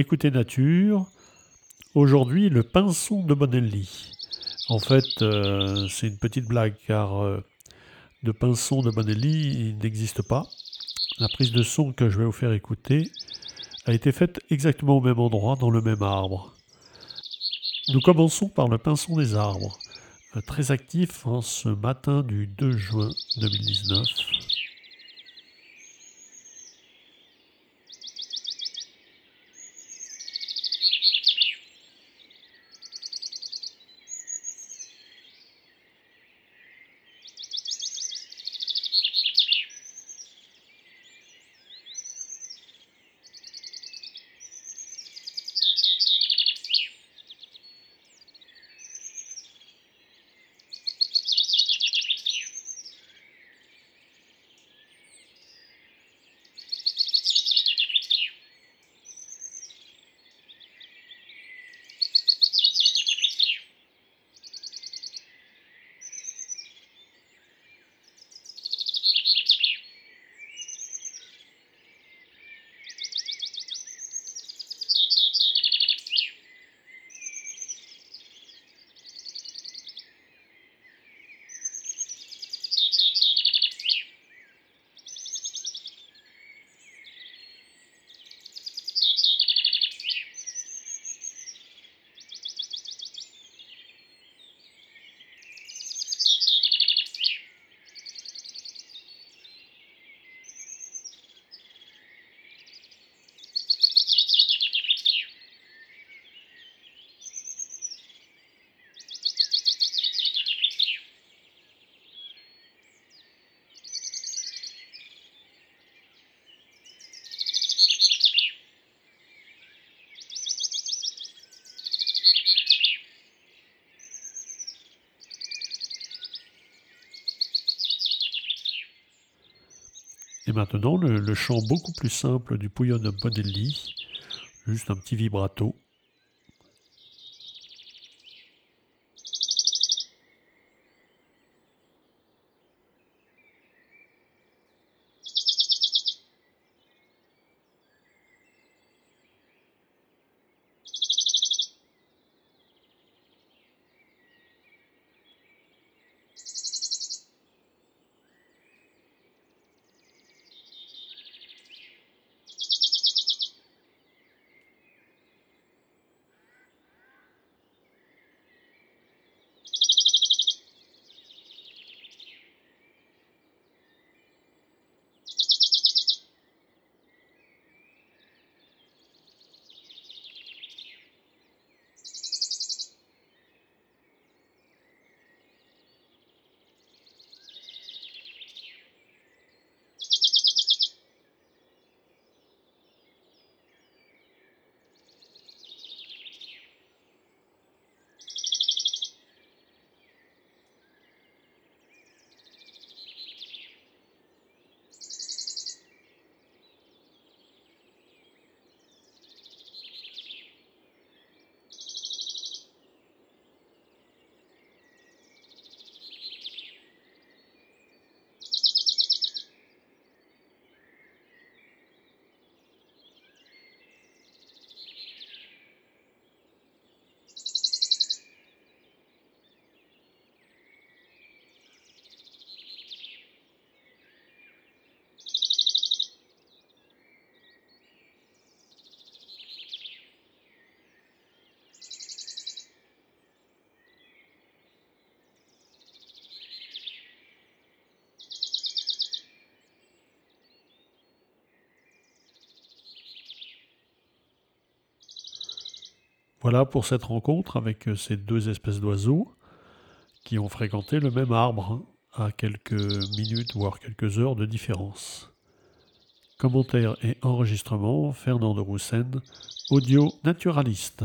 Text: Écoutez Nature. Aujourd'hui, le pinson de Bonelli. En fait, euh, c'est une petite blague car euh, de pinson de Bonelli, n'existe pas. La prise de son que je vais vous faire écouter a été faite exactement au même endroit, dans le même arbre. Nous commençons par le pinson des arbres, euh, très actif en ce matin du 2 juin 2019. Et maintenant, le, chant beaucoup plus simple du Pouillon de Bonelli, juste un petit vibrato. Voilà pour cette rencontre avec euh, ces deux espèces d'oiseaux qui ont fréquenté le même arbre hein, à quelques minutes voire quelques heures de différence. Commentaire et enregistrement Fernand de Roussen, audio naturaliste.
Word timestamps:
Écoutez 0.00 0.30
Nature. 0.30 1.06
Aujourd'hui, 1.96 2.50
le 2.50 2.62
pinson 2.62 3.24
de 3.24 3.34
Bonelli. 3.34 4.12
En 4.68 4.78
fait, 4.78 5.22
euh, 5.22 5.88
c'est 5.88 6.06
une 6.06 6.18
petite 6.18 6.46
blague 6.46 6.76
car 6.86 7.24
euh, 7.24 7.44
de 8.22 8.30
pinson 8.30 8.80
de 8.80 8.92
Bonelli, 8.92 9.74
n'existe 9.82 10.22
pas. 10.22 10.46
La 11.18 11.26
prise 11.26 11.50
de 11.50 11.64
son 11.64 11.92
que 11.92 12.10
je 12.10 12.18
vais 12.18 12.26
vous 12.26 12.30
faire 12.30 12.52
écouter 12.52 13.10
a 13.86 13.92
été 13.92 14.12
faite 14.12 14.38
exactement 14.50 14.98
au 14.98 15.00
même 15.00 15.18
endroit, 15.18 15.56
dans 15.56 15.70
le 15.70 15.82
même 15.82 16.04
arbre. 16.04 16.54
Nous 17.88 18.00
commençons 18.00 18.48
par 18.48 18.68
le 18.68 18.78
pinson 18.78 19.16
des 19.16 19.34
arbres, 19.34 19.76
euh, 20.36 20.40
très 20.42 20.70
actif 20.70 21.26
en 21.26 21.42
ce 21.42 21.70
matin 21.70 22.22
du 22.22 22.46
2 22.46 22.70
juin 22.70 23.10
2019. 23.38 24.06
Et 130.48 130.52
maintenant, 130.52 130.96
le, 130.96 131.34
chant 131.34 131.60
beaucoup 131.68 131.92
plus 131.92 132.08
simple 132.08 132.56
du 132.56 132.70
Pouillon 132.70 132.96
de 132.96 133.10
Bonelli, 133.10 133.94
juste 134.66 134.90
un 134.90 134.96
petit 134.96 135.14
vibrato. 135.14 135.76
Voilà 256.50 256.64
pour 256.64 256.86
cette 256.86 257.04
rencontre 257.04 257.58
avec 257.58 257.88
euh, 257.88 257.94
ces 257.94 258.16
deux 258.16 258.48
espèces 258.48 258.80
d'oiseaux 258.80 259.34
qui 260.24 260.38
ont 260.38 260.48
fréquenté 260.48 260.98
le 260.98 261.10
même 261.10 261.30
arbre 261.30 261.84
hein, 262.16 262.24
à 262.24 262.32
quelques 262.32 262.72
minutes 263.18 263.54
voire 263.54 263.78
quelques 263.78 264.18
heures 264.18 264.34
de 264.34 264.46
différence. 264.46 265.30
Commentaire 266.38 266.96
et 267.02 267.18
enregistrement 267.20 268.14
Fernand 268.14 268.54
de 268.54 268.62
Roussen, 268.62 269.20
audio 269.68 270.10
naturaliste. 270.24 271.04